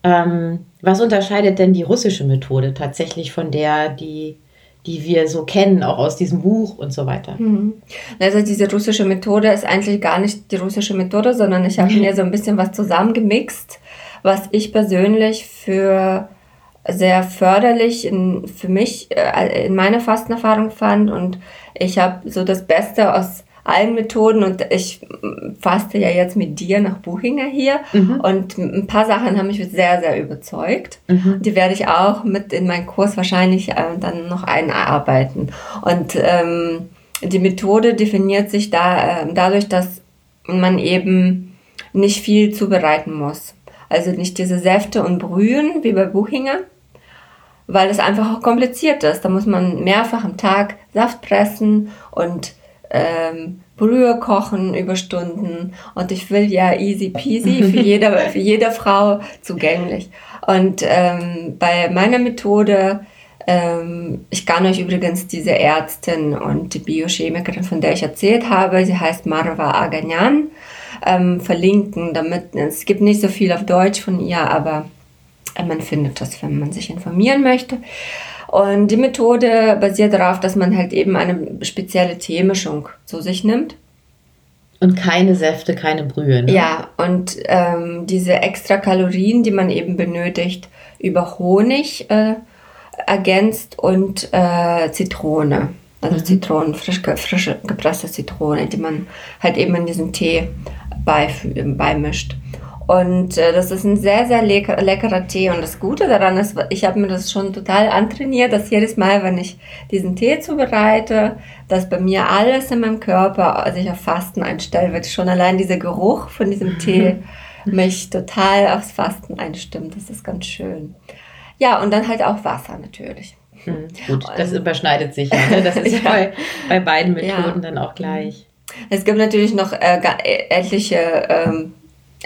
[0.02, 4.38] ähm, was unterscheidet denn die russische Methode tatsächlich von der, die,
[4.86, 7.36] die wir so kennen, auch aus diesem Buch und so weiter?
[7.38, 7.74] Mhm.
[8.20, 12.16] Also diese russische Methode ist eigentlich gar nicht die russische Methode, sondern ich habe mir
[12.16, 13.80] so ein bisschen was zusammengemixt,
[14.24, 16.30] was ich persönlich für
[16.88, 21.38] sehr förderlich in, für mich äh, in meiner Fastenerfahrung fand und
[21.74, 25.02] ich habe so das Beste aus allen Methoden und ich
[25.60, 28.20] faste ja jetzt mit dir nach Buchinger hier mhm.
[28.22, 31.00] und ein paar Sachen haben mich sehr, sehr überzeugt.
[31.08, 31.42] Mhm.
[31.42, 35.52] Die werde ich auch mit in meinen Kurs wahrscheinlich äh, dann noch einarbeiten.
[35.82, 36.90] Und ähm,
[37.22, 40.02] die Methode definiert sich da äh, dadurch, dass
[40.48, 41.58] man eben
[41.94, 43.54] nicht viel zubereiten muss.
[43.90, 46.60] Also nicht diese Säfte und Brühen wie bei Buchinger,
[47.68, 49.22] weil es einfach auch kompliziert ist.
[49.22, 52.54] Da muss man mehrfach am Tag Saft pressen und
[52.90, 58.72] ähm, Brühe kochen über Stunden und ich will ja easy peasy für jede, für jede
[58.72, 60.10] Frau zugänglich.
[60.46, 63.06] Und ähm, bei meiner Methode,
[63.48, 68.86] ähm, ich kann euch übrigens diese Ärztin und die Biochemikerin, von der ich erzählt habe,
[68.86, 70.50] sie heißt Marwa Aganyan,
[71.06, 74.86] ähm, verlinken, damit es gibt nicht so viel auf Deutsch von ihr, aber
[75.68, 77.78] man findet das, wenn man sich informieren möchte.
[78.52, 83.76] Und die Methode basiert darauf, dass man halt eben eine spezielle Teemischung zu sich nimmt.
[84.80, 86.42] Und keine Säfte, keine Brühe.
[86.42, 86.52] Ne?
[86.52, 92.36] Ja, und ähm, diese extra Kalorien, die man eben benötigt, über Honig äh,
[93.06, 95.70] ergänzt und äh, Zitrone.
[96.02, 96.26] Also mhm.
[96.26, 99.06] Zitronen, frisch, frische gepresste Zitrone, die man
[99.42, 100.48] halt eben in diesen Tee
[101.06, 102.36] beimischt.
[102.90, 105.52] Und äh, das ist ein sehr, sehr lecker, leckerer Tee.
[105.52, 109.22] Und das Gute daran ist, ich habe mir das schon total antrainiert, dass jedes Mal,
[109.22, 109.60] wenn ich
[109.92, 111.36] diesen Tee zubereite,
[111.68, 115.78] dass bei mir alles in meinem Körper sich auf Fasten einstellt, wird schon allein dieser
[115.78, 117.18] Geruch von diesem Tee
[117.64, 119.96] mich total aufs Fasten einstimmt.
[119.96, 120.96] Das ist ganz schön.
[121.60, 123.38] Ja, und dann halt auch Wasser natürlich.
[123.66, 125.46] Hm, gut, das überschneidet sich ja.
[125.52, 125.62] Ne?
[125.62, 126.10] Das ist ja.
[126.10, 126.34] bei,
[126.68, 127.60] bei beiden Methoden ja.
[127.62, 128.48] dann auch gleich.
[128.90, 130.00] Es gibt natürlich noch äh,
[130.50, 131.74] etliche ähm,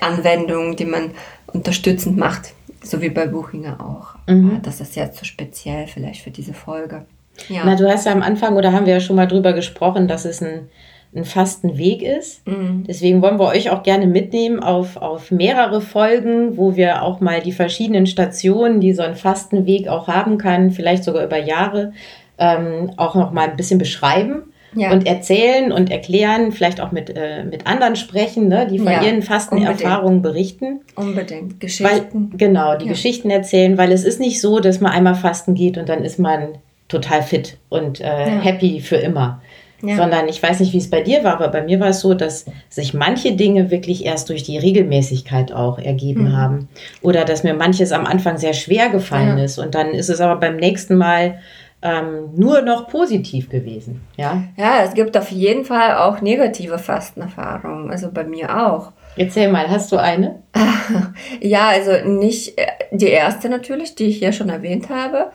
[0.01, 1.11] Anwendungen, die man
[1.47, 2.53] unterstützend macht,
[2.83, 4.31] so wie bei Buchinger auch.
[4.31, 4.59] Mhm.
[4.63, 7.05] Das ist jetzt so speziell vielleicht für diese Folge.
[7.49, 7.61] Ja.
[7.65, 10.25] Na, du hast ja am Anfang, oder haben wir ja schon mal drüber gesprochen, dass
[10.25, 10.69] es ein,
[11.15, 12.45] ein fasten Weg ist.
[12.47, 12.85] Mhm.
[12.87, 17.41] Deswegen wollen wir euch auch gerne mitnehmen auf, auf mehrere Folgen, wo wir auch mal
[17.41, 21.93] die verschiedenen Stationen, die so ein Fastenweg auch haben kann, vielleicht sogar über Jahre,
[22.37, 24.91] ähm, auch noch mal ein bisschen beschreiben ja.
[24.91, 29.01] und erzählen und erklären, vielleicht auch mit, äh, mit anderen sprechen, ne, die von ja,
[29.03, 30.81] ihren Fastenerfahrungen berichten.
[30.95, 31.59] Unbedingt.
[31.59, 32.29] Geschichten.
[32.31, 32.91] Weil, genau, die ja.
[32.91, 36.19] Geschichten erzählen, weil es ist nicht so, dass man einmal fasten geht und dann ist
[36.19, 36.57] man
[36.87, 39.41] total fit und äh, happy für immer.
[39.85, 42.13] Sondern ich weiß nicht, wie es bei dir war, aber bei mir war es so,
[42.13, 46.37] dass sich manche Dinge wirklich erst durch die Regelmäßigkeit auch ergeben mhm.
[46.37, 46.69] haben.
[47.01, 49.57] Oder dass mir manches am Anfang sehr schwer gefallen ist.
[49.57, 51.39] Und dann ist es aber beim nächsten Mal
[51.83, 54.01] ähm, nur noch positiv gewesen.
[54.15, 54.41] Ja?
[54.55, 58.93] ja, es gibt auf jeden Fall auch negative Fastenerfahrungen, also bei mir auch.
[59.17, 60.41] Erzähl mal, hast du eine?
[61.41, 65.31] ja, also nicht äh, die erste natürlich, die ich ja schon erwähnt habe.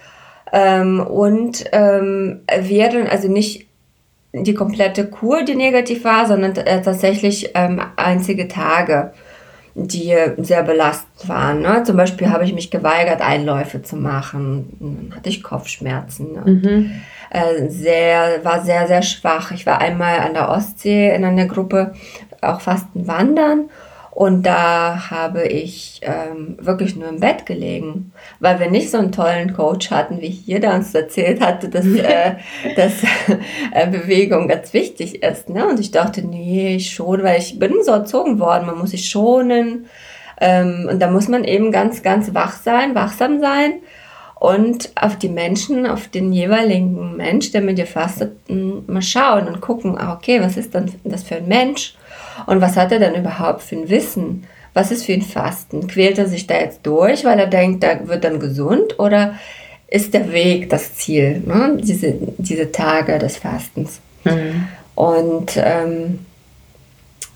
[0.50, 3.66] Ähm, und ähm, wären also nicht
[4.32, 9.12] die komplette Kur, die negativ war, sondern äh, tatsächlich ähm, einzige Tage
[9.74, 11.60] die sehr belastend waren.
[11.62, 11.82] Ne?
[11.84, 14.76] Zum Beispiel habe ich mich geweigert, Einläufe zu machen.
[14.80, 16.32] Dann hatte ich Kopfschmerzen.
[16.32, 16.90] Und, mhm.
[17.30, 19.52] äh, sehr, war sehr, sehr schwach.
[19.52, 21.92] Ich war einmal an der Ostsee in einer Gruppe,
[22.40, 23.70] auch fast ein Wandern.
[24.18, 29.12] Und da habe ich ähm, wirklich nur im Bett gelegen, weil wir nicht so einen
[29.12, 32.34] tollen Coach hatten, wie hier, der uns erzählt hatte, dass, äh,
[32.74, 32.94] dass
[33.72, 35.48] äh, Bewegung ganz wichtig ist.
[35.50, 35.68] Ne?
[35.68, 39.86] Und ich dachte, nee, schon, weil ich bin so erzogen worden, man muss sich schonen.
[40.40, 43.74] Ähm, und da muss man eben ganz, ganz wach sein, wachsam sein
[44.40, 49.60] und auf die Menschen, auf den jeweiligen Mensch, der mit dir fastet, mal schauen und
[49.60, 51.96] gucken, ah, okay, was ist dann das für ein Mensch?
[52.46, 54.44] Und was hat er denn überhaupt für ein Wissen?
[54.74, 55.88] Was ist für ein Fasten?
[55.88, 58.98] Quält er sich da jetzt durch, weil er denkt, da wird dann gesund?
[59.00, 59.34] Oder
[59.88, 61.76] ist der Weg das Ziel, ne?
[61.82, 64.00] diese, diese Tage des Fastens?
[64.24, 64.68] Mhm.
[64.94, 66.20] Und ähm,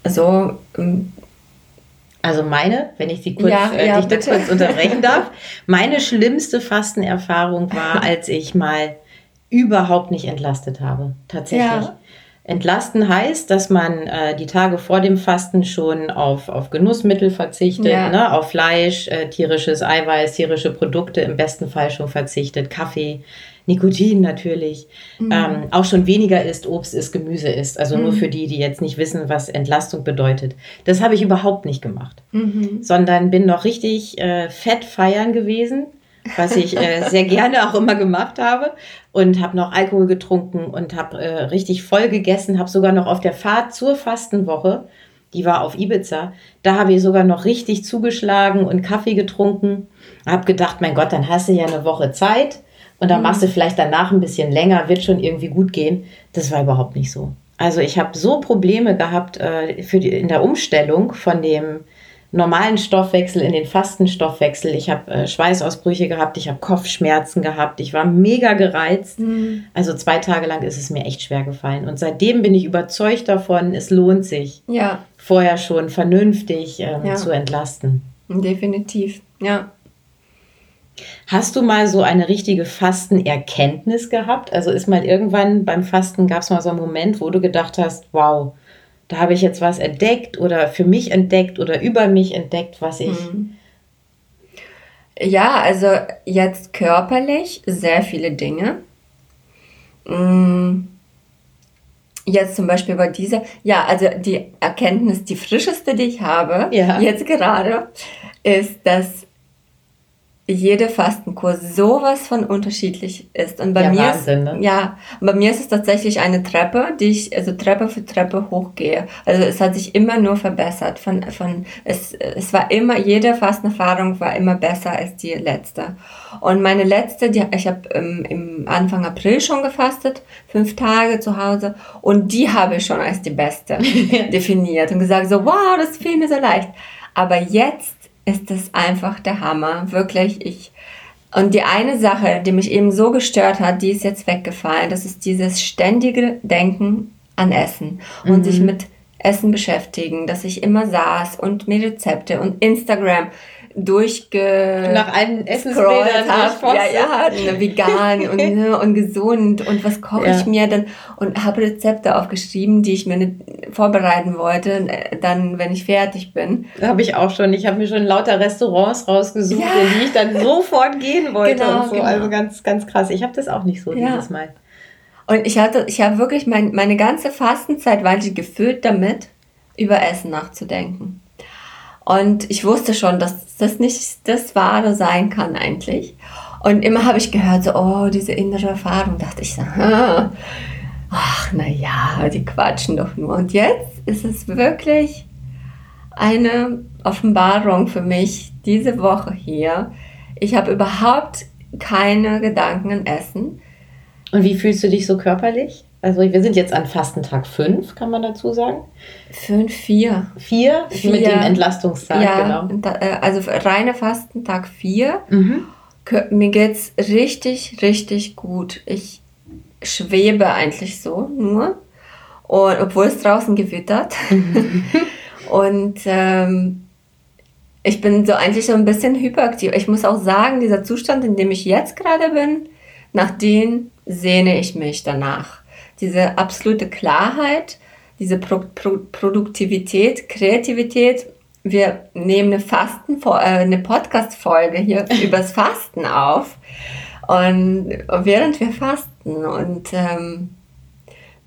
[0.05, 0.59] so.
[0.79, 1.12] Ähm,
[2.22, 5.30] also meine, wenn ich Sie kurz, ja, äh, ja, dich kurz unterbrechen darf,
[5.66, 8.96] meine schlimmste Fastenerfahrung war, als ich mal
[9.50, 11.14] überhaupt nicht entlastet habe.
[11.28, 11.66] Tatsächlich.
[11.66, 11.98] Ja.
[12.44, 17.92] Entlasten heißt, dass man äh, die Tage vor dem Fasten schon auf, auf Genussmittel verzichtet,
[17.92, 18.08] ja.
[18.08, 23.22] ne, auf Fleisch, äh, tierisches Eiweiß, tierische Produkte im besten Fall schon verzichtet, Kaffee,
[23.66, 24.87] Nikotin natürlich,
[25.18, 25.31] mhm.
[25.33, 27.79] ähm, auch schon weniger isst, Obst isst, Gemüse isst.
[27.79, 28.03] Also mhm.
[28.03, 30.55] nur für die, die jetzt nicht wissen, was Entlastung bedeutet.
[30.85, 32.83] Das habe ich überhaupt nicht gemacht, mhm.
[32.83, 35.87] sondern bin noch richtig äh, fett feiern gewesen
[36.37, 38.72] was ich äh, sehr gerne auch immer gemacht habe
[39.12, 43.20] und habe noch Alkohol getrunken und habe äh, richtig voll gegessen, habe sogar noch auf
[43.20, 44.85] der Fahrt zur Fastenwoche,
[45.35, 49.88] die war auf Ibiza, da habe ich sogar noch richtig zugeschlagen und Kaffee getrunken,
[50.27, 52.61] habe gedacht, mein Gott, dann hast du ja eine Woche Zeit
[53.03, 53.25] und dann mhm.
[53.25, 56.05] machst du vielleicht danach ein bisschen länger, wird schon irgendwie gut gehen.
[56.35, 57.33] Das war überhaupt nicht so.
[57.59, 61.81] Also ich habe so Probleme gehabt äh, für die, in der Umstellung von dem
[62.31, 64.73] normalen Stoffwechsel in den Fastenstoffwechsel.
[64.77, 69.19] Ich habe äh, Schweißausbrüche gehabt, ich habe Kopfschmerzen gehabt, ich war mega gereizt.
[69.19, 69.65] Mhm.
[69.75, 71.88] Also zwei Tage lang ist es mir echt schwer gefallen.
[71.88, 75.01] Und seitdem bin ich überzeugt davon, es lohnt sich, ja.
[75.17, 77.17] vorher schon vernünftig ähm, ja.
[77.17, 78.03] zu entlasten.
[78.29, 79.73] Definitiv, ja.
[81.26, 84.52] Hast du mal so eine richtige Fastenerkenntnis gehabt?
[84.52, 87.78] Also ist mal irgendwann beim Fasten, gab es mal so einen Moment, wo du gedacht
[87.78, 88.55] hast, wow,
[89.09, 93.00] da habe ich jetzt was entdeckt oder für mich entdeckt oder über mich entdeckt, was
[93.00, 93.18] ich.
[93.33, 93.57] Mhm.
[95.20, 95.88] Ja, also
[96.24, 98.78] jetzt körperlich sehr viele Dinge.
[100.07, 100.88] Mm.
[102.24, 107.00] Jetzt zum Beispiel bei dieser, ja, also die Erkenntnis, die frischeste, die ich habe, ja.
[107.00, 107.88] jetzt gerade,
[108.44, 109.26] ist, dass
[110.48, 113.61] jede Fastenkurs sowas von unterschiedlich ist.
[113.61, 114.59] Und bei ja, mir Wahnsinn, ist, ne?
[114.61, 119.07] ja, bei mir ist es tatsächlich eine Treppe, die ich also Treppe für Treppe hochgehe.
[119.24, 120.98] Also es hat sich immer nur verbessert.
[120.98, 125.96] Von, von es, es war immer jede Fastenerfahrung war immer besser als die letzte.
[126.40, 131.37] Und meine letzte, die, ich habe ähm, im Anfang April schon gefastet, fünf Tage zu
[131.37, 133.78] Hause, und die habe ich schon als die beste
[134.33, 136.68] definiert und gesagt so, wow, das fiel mir so leicht.
[137.14, 139.90] Aber jetzt ist es einfach der Hammer.
[139.90, 140.72] Wirklich, ich.
[141.35, 144.90] Und die eine Sache, die mich eben so gestört hat, die ist jetzt weggefallen.
[144.90, 148.44] Das ist dieses ständige Denken an Essen und mhm.
[148.44, 148.87] sich mit
[149.18, 153.28] Essen beschäftigen, dass ich immer saß und mir Rezepte und Instagram
[153.74, 156.76] durchge nach allen Essensbildern habe.
[156.76, 160.37] Ja, ja, ne, vegan und, ne, und gesund und was koche ja.
[160.37, 163.35] ich mir dann und habe Rezepte aufgeschrieben, die ich mir nicht
[163.72, 166.66] vorbereiten wollte, äh, dann wenn ich fertig bin.
[166.80, 167.52] Habe ich auch schon.
[167.52, 169.80] Ich habe mir schon lauter Restaurants rausgesucht, ja.
[169.80, 171.94] in die ich dann sofort gehen wollte genau, und so.
[171.94, 172.04] Genau.
[172.04, 173.11] Also ganz, ganz krass.
[173.11, 174.08] Ich habe das auch nicht so ja.
[174.08, 174.50] dieses Mal.
[175.26, 179.28] Und ich hatte, ich habe wirklich mein, meine ganze Fastenzeit war ich gefüllt damit,
[179.78, 181.21] über Essen nachzudenken.
[182.05, 186.17] Und ich wusste schon, dass das nicht das Wahre sein kann eigentlich.
[186.62, 189.62] Und immer habe ich gehört, so, oh, diese innere Erfahrung, dachte ich so,
[191.11, 193.37] ach, na ja, die quatschen doch nur.
[193.37, 195.27] Und jetzt ist es wirklich
[196.11, 199.93] eine Offenbarung für mich diese Woche hier.
[200.38, 201.47] Ich habe überhaupt
[201.79, 203.61] keine Gedanken an Essen.
[204.31, 205.85] Und wie fühlst du dich so körperlich?
[206.03, 208.83] Also wir sind jetzt an Fastentag 5, kann man dazu sagen.
[209.31, 210.27] 5, 4.
[210.37, 212.91] 4 mit dem Entlastungstag, ja, genau.
[213.01, 215.21] Äh, also reiner Fastentag 4.
[215.29, 215.67] Mhm.
[216.31, 218.83] Mir geht es richtig, richtig gut.
[218.85, 219.21] Ich
[219.81, 221.79] schwebe eigentlich so nur.
[222.49, 224.17] Und obwohl es draußen gewittert.
[224.31, 224.85] Mhm.
[225.51, 226.85] Und ähm,
[227.85, 229.73] ich bin so eigentlich so ein bisschen hyperaktiv.
[229.75, 232.69] Ich muss auch sagen, dieser Zustand, in dem ich jetzt gerade bin,
[233.12, 235.62] nach dem sehne ich mich danach
[236.00, 237.78] diese absolute Klarheit,
[238.18, 241.26] diese Pro Pro Produktivität, Kreativität.
[241.64, 246.57] Wir nehmen eine Fasten, äh, eine Podcast-Folge hier übers Fasten auf.
[247.28, 250.50] Und während wir fasten und ähm,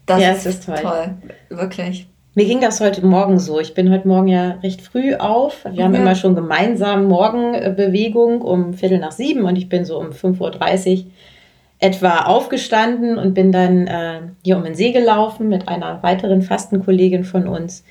[0.06, 0.78] das, ja, ist, ist toll.
[0.82, 1.16] toll.
[1.50, 2.08] wirklich.
[2.34, 3.60] Mir ging das heute Morgen so.
[3.60, 5.66] Ich bin heute Morgen ja recht früh auf.
[5.70, 6.02] Wir haben ja.
[6.02, 10.40] immer schon gemeinsam Morgenbewegung um Viertel nach sieben und ich bin so um 5.30
[10.98, 11.12] Uhr
[11.80, 17.24] etwa aufgestanden und bin dann äh, hier um den See gelaufen mit einer weiteren Fastenkollegin
[17.24, 17.84] von uns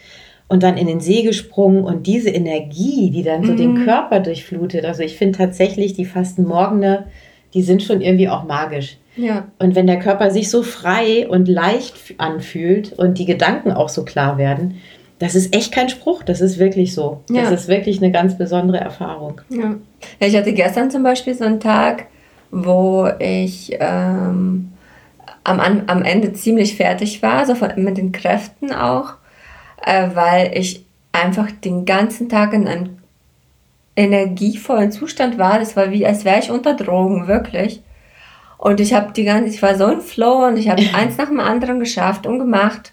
[0.48, 3.56] und dann in den See gesprungen und diese Energie, die dann so mhm.
[3.56, 4.84] den Körper durchflutet.
[4.84, 7.06] Also ich finde tatsächlich die Fastenmorgene,
[7.54, 8.98] die sind schon irgendwie auch magisch.
[9.16, 9.48] Ja.
[9.58, 14.04] Und wenn der Körper sich so frei und leicht anfühlt und die Gedanken auch so
[14.04, 14.76] klar werden,
[15.18, 17.20] das ist echt kein Spruch, das ist wirklich so.
[17.30, 17.42] Ja.
[17.42, 19.40] Das ist wirklich eine ganz besondere Erfahrung.
[19.48, 19.76] Ja.
[20.20, 22.06] ja ich hatte gestern zum Beispiel so einen Tag,
[22.54, 24.72] wo ich ähm,
[25.42, 29.14] am, am Ende ziemlich fertig war, so von, mit den Kräften auch,
[29.84, 32.98] äh, weil ich einfach den ganzen Tag in einem
[33.96, 35.58] energievollen Zustand war.
[35.58, 37.82] Das war wie, als wäre ich unter Drogen, wirklich.
[38.56, 41.28] Und ich habe die ganze, ich war so in Flow und ich habe eins nach
[41.28, 42.92] dem anderen geschafft und gemacht.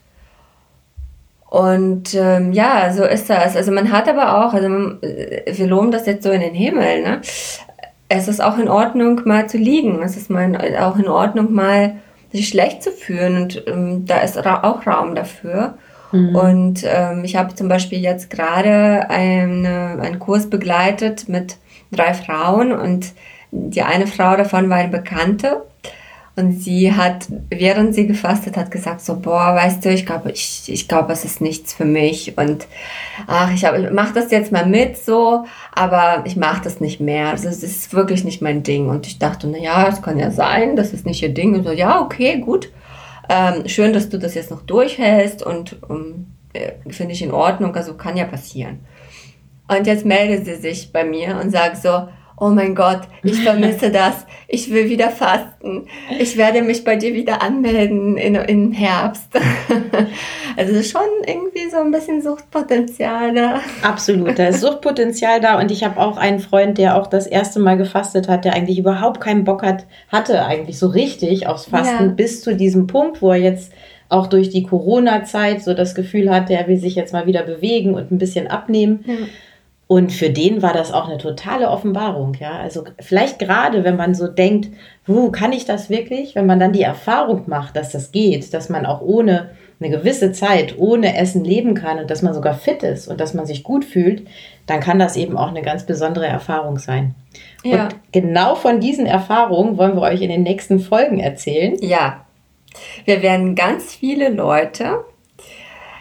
[1.50, 3.58] Und ähm, ja, so ist das.
[3.58, 6.54] Also man hat aber auch, also man, äh, wir loben das jetzt so in den
[6.54, 7.22] Himmel, ne?
[8.14, 10.02] Es ist auch in Ordnung, mal zu liegen.
[10.04, 11.96] Es ist mal auch in Ordnung, mal
[12.32, 13.44] sich schlecht zu fühlen.
[13.44, 15.76] Und ähm, da ist ra auch Raum dafür.
[16.12, 16.36] Mhm.
[16.36, 21.56] Und ähm, ich habe zum Beispiel jetzt gerade eine, einen Kurs begleitet mit
[21.92, 23.14] drei Frauen und
[23.52, 25.64] die eine Frau davon war eine Bekannte
[26.38, 30.64] und sie hat, während sie gefastet hat, gesagt so, boah, weißt du, ich glaube, ich,
[30.68, 32.68] ich glaube, es ist nichts für mich und
[33.28, 37.30] ach, ich, ich mache das jetzt mal mit so, aber ich mache das nicht mehr.
[37.30, 38.88] Also es ist wirklich nicht mein Ding.
[38.88, 41.54] Und ich dachte, na ja, es kann ja sein, das ist nicht ihr Ding.
[41.54, 42.72] Und so, ja, okay, gut.
[43.30, 47.76] Ähm, schön, dass du das jetzt noch durchhältst und um, äh, finde ich in Ordnung,
[47.76, 48.80] also kann ja passieren.
[49.68, 52.08] Und jetzt meldet sie sich bei mir und sagt so,
[52.42, 55.86] oh mein Gott, ich vermisse das, ich will wieder fasten,
[56.20, 59.30] ich werde mich bei dir wieder anmelden in, im Herbst.
[60.58, 63.62] also schon irgendwie so ein bisschen Suchtpotenzial da.
[63.84, 67.60] Absolut, da ist Suchtpotenzial da und ich habe auch einen Freund, der auch das erste
[67.60, 72.06] Mal gefastet hat, der eigentlich überhaupt keinen Bock hat, hatte eigentlich so richtig aufs Fasten
[72.06, 72.12] ja.
[72.12, 73.72] bis zu diesem Punkt, wo er jetzt
[74.10, 77.94] auch durch die Corona-Zeit so das Gefühl hatte, er will sich jetzt mal wieder bewegen
[77.94, 79.06] und ein bisschen abnehmen.
[79.06, 79.14] Ja.
[79.92, 82.54] Und für den war das auch eine totale Offenbarung, ja.
[82.54, 84.70] Also vielleicht gerade, wenn man so denkt,
[85.06, 86.34] wo kann ich das wirklich?
[86.34, 89.50] Wenn man dann die Erfahrung macht, dass das geht, dass man auch ohne
[89.82, 93.34] eine gewisse Zeit ohne Essen leben kann und dass man sogar fit ist und dass
[93.34, 94.26] man sich gut fühlt,
[94.66, 97.14] dann kann das eben auch eine ganz besondere Erfahrung sein.
[97.66, 97.84] Ja.
[97.84, 101.76] Und genau von diesen Erfahrungen wollen wir euch in den nächsten Folgen erzählen.
[101.82, 102.26] Ja,
[103.04, 105.04] wir werden ganz viele Leute,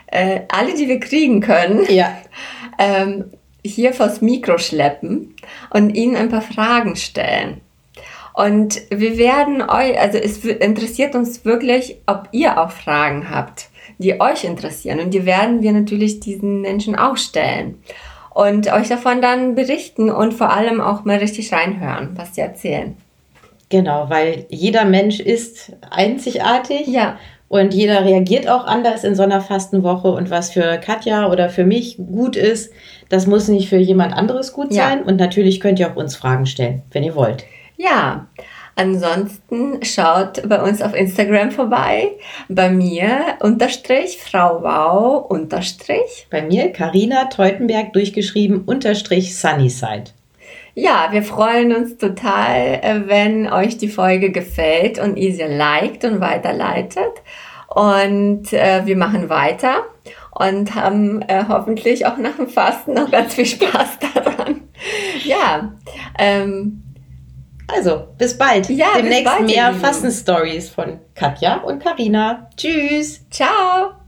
[0.07, 2.16] äh, alle, die wir kriegen können, ja.
[2.79, 3.24] ähm,
[3.64, 5.35] hier vors Mikro schleppen
[5.70, 7.61] und Ihnen ein paar Fragen stellen.
[8.33, 13.68] Und wir werden euch, also es interessiert uns wirklich, ob ihr auch Fragen habt,
[13.99, 15.01] die euch interessieren.
[15.01, 17.83] Und die werden wir natürlich diesen Menschen auch stellen.
[18.33, 22.96] Und euch davon dann berichten und vor allem auch mal richtig reinhören, was sie erzählen.
[23.68, 26.87] Genau, weil jeder Mensch ist einzigartig.
[26.87, 27.18] Ja.
[27.51, 30.07] Und jeder reagiert auch anders in so einer Fastenwoche.
[30.13, 32.73] Und was für Katja oder für mich gut ist,
[33.09, 34.87] das muss nicht für jemand anderes gut ja.
[34.87, 35.03] sein.
[35.03, 37.45] Und natürlich könnt ihr auch uns Fragen stellen, wenn ihr wollt.
[37.77, 38.29] Ja.
[38.77, 42.13] Ansonsten schaut bei uns auf Instagram vorbei.
[42.49, 46.29] Bei mir unterstrich Frau Wow unterstrich.
[46.31, 50.13] Bei mir Karina Teutenberg durchgeschrieben unterstrich Sunnyside.
[50.75, 56.05] Ja, wir freuen uns total, äh, wenn euch die Folge gefällt und ihr sie liked
[56.05, 57.23] und weiterleitet.
[57.69, 59.85] Und äh, wir machen weiter
[60.33, 64.63] und haben äh, hoffentlich auch nach dem Fasten noch ganz viel Spaß daran.
[65.25, 65.73] ja.
[66.19, 66.83] Ähm,
[67.69, 68.69] also, bis bald.
[68.69, 72.49] Ja, Demnächst bis bald, mehr Fasten-Stories von Katja und Karina.
[72.57, 73.25] Tschüss.
[73.31, 74.00] Ciao.